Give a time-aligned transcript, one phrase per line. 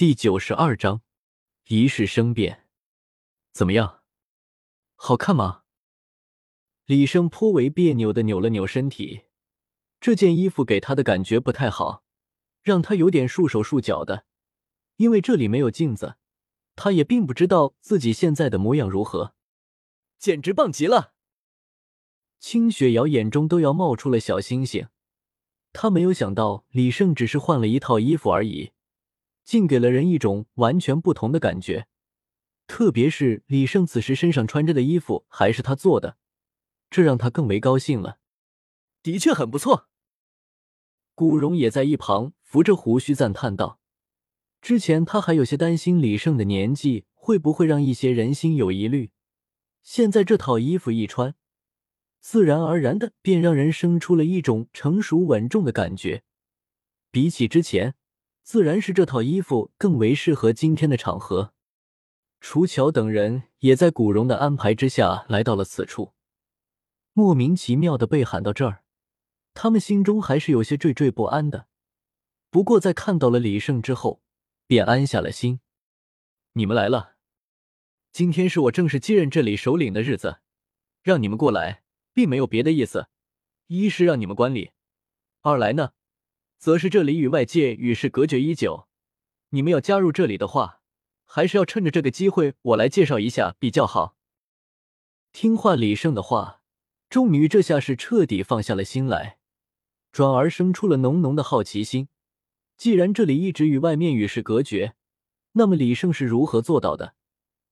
[0.00, 1.02] 第九十二章
[1.66, 2.66] 一世生变，
[3.52, 4.00] 怎么样？
[4.94, 5.64] 好看吗？
[6.86, 9.24] 李生颇为别扭的扭了扭身体，
[10.00, 12.02] 这件衣服给他的感觉不太好，
[12.62, 14.24] 让他有点束手束脚的。
[14.96, 16.16] 因为这里没有镜子，
[16.74, 19.34] 他也并不知道自己现在的模样如何。
[20.18, 21.12] 简直棒极了！
[22.38, 24.88] 清雪瑶眼中都要冒出了小星星，
[25.74, 28.72] 他没有想到李胜只是换了一套衣服而已。
[29.50, 31.88] 竟给了人一种完全不同的感觉，
[32.68, 36.16] 特别是李胜此时身上穿着的衣服还是他做的，
[36.88, 38.20] 这让他更为高兴了。
[39.02, 39.88] 的确很不错。
[41.16, 43.80] 古荣也在一旁扶着胡须赞叹道
[44.62, 49.10] ：“之前他还有些担心李胜的年纪会不会让一些人心有疑虑，
[49.82, 51.34] 现在这套衣服一穿，
[52.20, 56.22] 自然而然的便让人生出了一种成熟稳重的感觉，
[57.10, 57.96] 比起之前。”
[58.50, 61.54] 自然是这套衣服更为适合今天的场合。
[62.40, 66.14] 楚乔等人也在古荣的安排之下来到了此处，
[67.12, 68.82] 莫名其妙的被喊到这儿，
[69.54, 71.68] 他们心中还是有些惴惴不安的。
[72.50, 74.20] 不过在看到了李胜之后，
[74.66, 75.60] 便安下了心。
[76.54, 77.12] 你们来了，
[78.10, 80.40] 今天是我正式接任这里首领的日子，
[81.04, 83.06] 让你们过来，并没有别的意思，
[83.68, 84.72] 一是让你们观礼，
[85.42, 85.92] 二来呢。
[86.60, 88.86] 则是这里与外界与世隔绝已久，
[89.48, 90.82] 你们要加入这里的话，
[91.24, 94.14] 还是要趁着这个机会，我来介绍一下比较好。
[95.32, 96.60] 听话李胜的话，
[97.08, 99.38] 众女这下是彻底放下了心来，
[100.12, 102.08] 转而生出了浓浓的好奇心。
[102.76, 104.92] 既然这里一直与外面与世隔绝，
[105.52, 107.14] 那么李胜是如何做到的，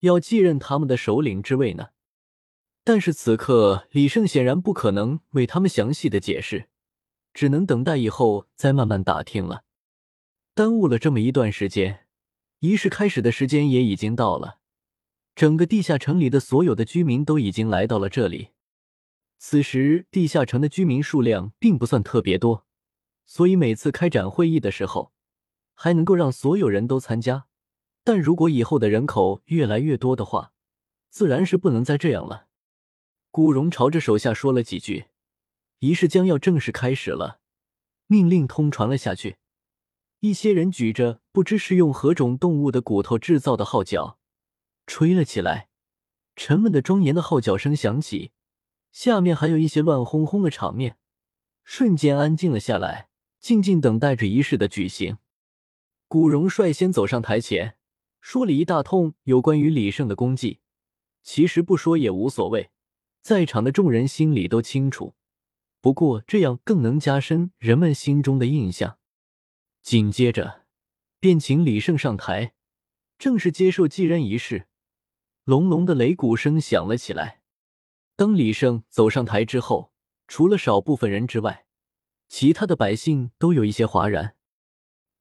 [0.00, 1.88] 要继任他们的首领之位呢？
[2.84, 6.70] 但是此刻李胜显然不可能为他们详细的解释。
[7.38, 9.62] 只能等待以后再慢慢打听了，
[10.54, 12.08] 耽误了这么一段时间，
[12.58, 14.58] 仪式开始的时间也已经到了。
[15.36, 18.48] 整个地下城里的所有的居民都已经来到了这里。
[19.38, 22.66] 此时地下城的居民数量并不算特别多，
[23.24, 25.12] 所以每次开展会议的时候，
[25.74, 27.46] 还能够让所有人都参加。
[28.02, 30.52] 但如果以后的人口越来越多的话，
[31.08, 32.48] 自然是不能再这样了。
[33.30, 35.04] 古荣朝着手下说了几句。
[35.80, 37.37] 仪式将要正式开始了，
[38.08, 39.36] 命令通传了下去。
[40.18, 44.18] 一些人举着不知是用何种动物的骨头制造的号角，
[44.86, 45.68] 吹了起来。
[46.34, 48.32] 沉闷的、庄严的号角声响起，
[48.90, 50.96] 下面还有一些乱哄哄的场面，
[51.64, 53.08] 瞬间安静了下来，
[53.38, 55.18] 静静等待着仪式的举行。
[56.06, 57.76] 古荣率先走上台前，
[58.20, 60.60] 说了一大通有关于李胜的功绩。
[61.22, 62.70] 其实不说也无所谓，
[63.20, 65.14] 在场的众人心里都清楚。
[65.80, 68.98] 不过这样更能加深人们心中的印象。
[69.82, 70.66] 紧接着，
[71.20, 72.54] 便请李胜上台，
[73.18, 74.66] 正式接受继任仪式。
[75.44, 77.40] 隆隆的擂鼓声响了起来。
[78.16, 79.92] 当李胜走上台之后，
[80.26, 81.64] 除了少部分人之外，
[82.28, 84.34] 其他的百姓都有一些哗然。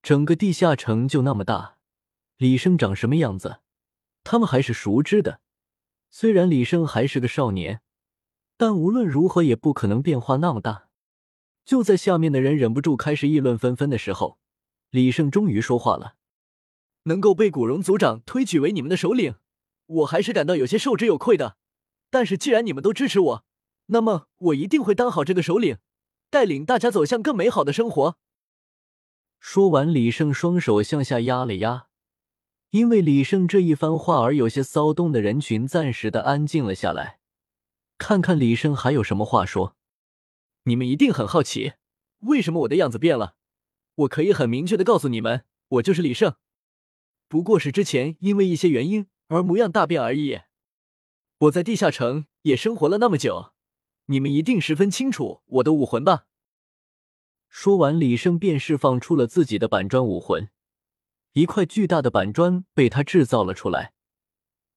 [0.01, 1.77] 整个地下城就那么大，
[2.37, 3.61] 李胜长什么样子，
[4.23, 5.39] 他们还是熟知的。
[6.09, 7.81] 虽然李胜还是个少年。
[8.57, 10.87] 但无论如何也不可能变化那么大。
[11.63, 14.39] 就在下面的人忍不住开始议论纷纷的时候，
[14.89, 16.15] 李胜终于说话了
[17.03, 19.35] ：“能够被古荣族长推举为你们的首领，
[19.85, 21.57] 我还是感到有些受之有愧的。
[22.09, 23.45] 但是既然你们都支持我，
[23.87, 25.77] 那么我一定会当好这个首领，
[26.29, 28.17] 带领大家走向更美好的生活。”
[29.39, 31.87] 说完，李胜双手向下压了压，
[32.71, 37.16] 因为李胜这一番话而有些骚动的人群暂时的安静了下来。
[37.97, 39.75] 看看李胜还有什么话说？
[40.63, 41.73] 你们一定很好奇，
[42.19, 43.35] 为什么我的样子变了？
[43.95, 46.35] 我可以很明确的告诉你们，我就是李胜，
[47.27, 50.41] 不过是之前因为一些原因而模样大变而已。
[51.39, 53.53] 我在地下城也生活了那么久，
[54.05, 56.25] 你们一定十分清楚我的武魂吧？
[57.49, 60.49] 说完，李胜便释放出了自己的板砖武魂，
[61.33, 63.93] 一块巨大的板砖被他制造了出来，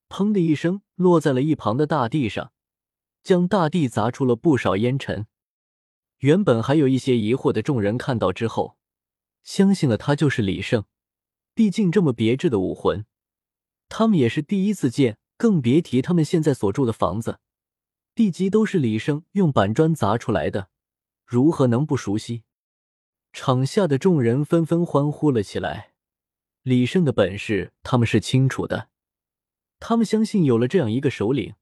[0.08, 2.52] 砰的一声落在了一旁的大地上。
[3.22, 5.26] 将大地砸出了不少烟尘。
[6.18, 8.76] 原本还有一些疑惑的众人看到之后，
[9.42, 10.84] 相信了他就是李胜。
[11.54, 13.06] 毕竟这么别致的武魂，
[13.88, 17.40] 他们也是第一次见，更别提他们现在所住的房子，
[18.14, 20.68] 地基都是李胜用板砖砸出来的，
[21.26, 22.44] 如何能不熟悉？
[23.32, 25.92] 场下的众人纷纷欢呼了起来。
[26.62, 28.88] 李胜的本事，他们是清楚的，
[29.78, 31.54] 他们相信有了这样一个首领。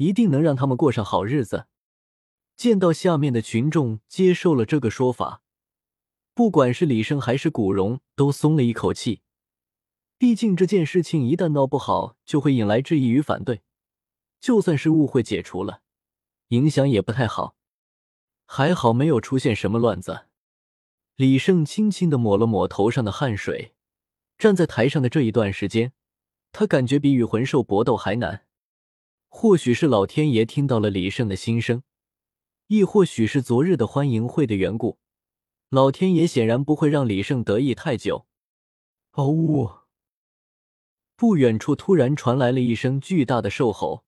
[0.00, 1.66] 一定能让他们过上好日子。
[2.56, 5.42] 见到下面的群众接受了这个说法，
[6.32, 9.20] 不管是李胜还是古荣，都松了一口气。
[10.16, 13.60] 毕竟这件事情一旦闹不好，就会引来质疑与反对。
[14.40, 15.82] 就算是误会解除了，
[16.48, 17.56] 影响也不太好。
[18.46, 20.26] 还好没有出现什么乱子。
[21.16, 23.74] 李胜轻轻的抹了抹头上的汗水，
[24.38, 25.92] 站在台上的这一段时间，
[26.52, 28.46] 他感觉比与魂兽搏斗还难。
[29.32, 31.82] 或许是老天爷听到了李胜的心声，
[32.66, 34.98] 亦或许是昨日的欢迎会的缘故，
[35.70, 38.26] 老天爷显然不会让李胜得意太久。
[39.12, 39.70] 嗷呜！
[41.16, 44.04] 不远处突然传来了一声巨大的兽吼，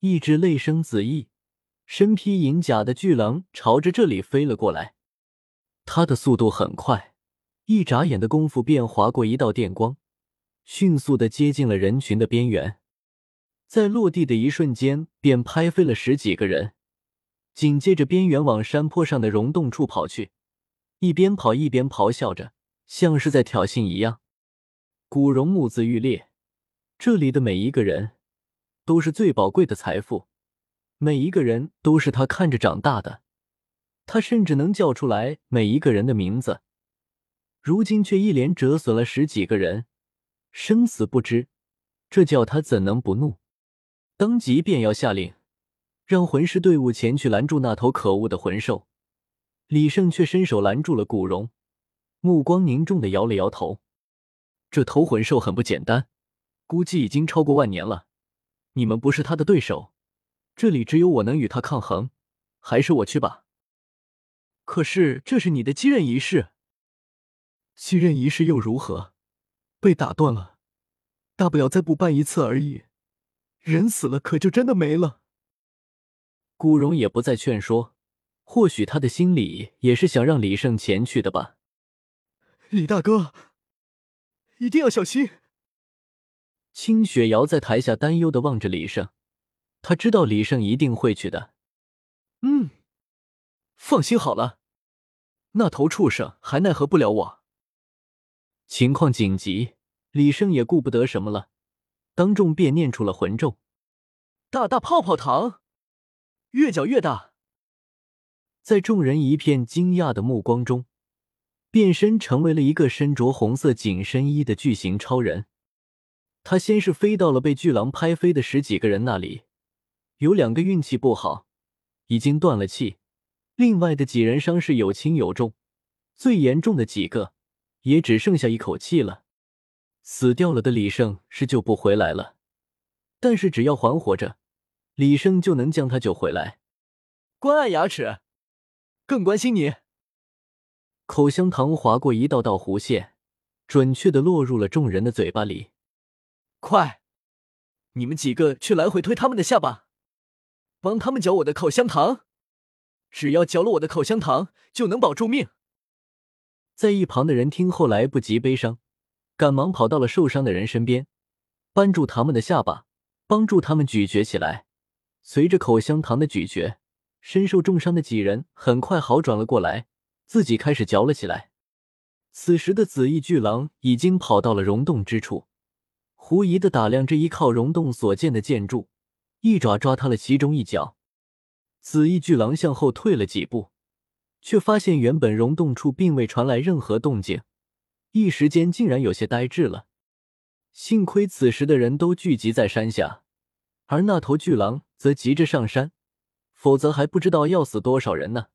[0.00, 1.28] 一只泪生紫翼、
[1.84, 4.94] 身披银甲的巨狼朝着这里飞了过来。
[5.84, 7.14] 它的速度很快，
[7.66, 9.96] 一眨眼的功夫便划过一道电光，
[10.64, 12.78] 迅速的接近了人群的边缘。
[13.68, 16.72] 在落地的一瞬间，便拍飞了十几个人。
[17.54, 20.30] 紧接着，边缘往山坡上的溶洞处跑去，
[21.00, 22.54] 一边跑一边咆哮着，
[22.86, 24.20] 像是在挑衅一样。
[25.10, 26.30] 古荣目眦欲裂，
[26.98, 28.12] 这里的每一个人
[28.86, 30.28] 都是最宝贵的财富，
[30.96, 33.20] 每一个人都是他看着长大的，
[34.06, 36.62] 他甚至能叫出来每一个人的名字。
[37.60, 39.84] 如今却一连折损了十几个人，
[40.52, 41.48] 生死不知，
[42.08, 43.36] 这叫他怎能不怒？
[44.18, 45.34] 当即便要下令，
[46.04, 48.88] 让魂师队伍前去拦住那头可恶的魂兽。
[49.68, 51.50] 李胜却伸手拦住了古荣，
[52.18, 53.80] 目光凝重的摇了摇头。
[54.72, 56.08] 这头魂兽很不简单，
[56.66, 58.06] 估计已经超过万年了。
[58.72, 59.92] 你们不是他的对手，
[60.56, 62.10] 这里只有我能与他抗衡，
[62.58, 63.44] 还是我去吧。
[64.64, 66.48] 可是这是你的继任仪式，
[67.76, 69.12] 继任仪式又如何？
[69.78, 70.58] 被打断了，
[71.36, 72.82] 大不了再补办一次而已。
[73.60, 75.20] 人死了，可就真的没了。
[76.56, 77.94] 古荣也不再劝说，
[78.42, 81.56] 或许他的心里也是想让李胜前去的吧。
[82.70, 83.32] 李大哥，
[84.58, 85.30] 一定要小心。
[86.72, 89.08] 清雪瑶在台下担忧的望着李胜，
[89.82, 91.54] 他知道李胜一定会去的。
[92.42, 92.70] 嗯，
[93.76, 94.58] 放心好了，
[95.52, 97.42] 那头畜生还奈何不了我。
[98.66, 99.74] 情况紧急，
[100.10, 101.50] 李胜也顾不得什么了。
[102.18, 103.58] 当众便念出了魂咒，
[104.50, 105.60] 大大泡泡糖，
[106.50, 107.32] 越搅越大。
[108.60, 110.86] 在众人一片惊讶的目光中，
[111.70, 115.46] 变身成为了一个身着红色紧身衣的巨型超人。
[116.42, 119.42] 他先是飞到了被巨狼拍飞的十几个人那里，
[120.16, 121.46] 有两个运气不好，
[122.08, 122.96] 已经断了气；
[123.54, 125.54] 另外的几人伤势有轻有重，
[126.16, 127.32] 最严重的几个
[127.82, 129.22] 也只剩下一口气了。
[130.10, 132.34] 死掉了的李胜是救不回来了，
[133.20, 134.38] 但是只要还活着，
[134.94, 136.60] 李胜就能将他救回来。
[137.38, 138.20] 关爱牙齿，
[139.04, 139.74] 更关心你。
[141.04, 143.16] 口香糖划过一道道弧线，
[143.66, 145.72] 准确的落入了众人的嘴巴里。
[146.60, 147.02] 快，
[147.92, 149.84] 你们几个去来回推他们的下巴，
[150.80, 152.24] 帮他们嚼我的口香糖。
[153.10, 155.50] 只要嚼了我的口香糖，就能保住命。
[156.74, 158.78] 在一旁的人听后来不及悲伤。
[159.38, 161.06] 赶忙跑到了受伤的人身边，
[161.72, 162.86] 扳住他们的下巴，
[163.28, 164.66] 帮助他们咀嚼起来。
[165.22, 166.78] 随着口香糖的咀嚼，
[167.20, 169.86] 身受重伤的几人很快好转了过来，
[170.26, 171.50] 自己开始嚼了起来。
[172.32, 175.46] 此时的紫翼巨狼已经跑到了溶洞之处，
[176.16, 178.88] 狐疑的打量着依靠溶洞所建的建筑，
[179.42, 180.96] 一爪抓他了其中一角。
[181.80, 183.70] 紫翼巨狼向后退了几步，
[184.42, 187.42] 却发现原本溶洞处并未传来任何动静。
[188.12, 189.86] 一时间竟然有些呆滞了，
[190.72, 193.22] 幸亏此时的人都聚集在山下，
[193.86, 195.92] 而那头巨狼则急着上山，
[196.54, 198.46] 否则还不知道要死多少人呢。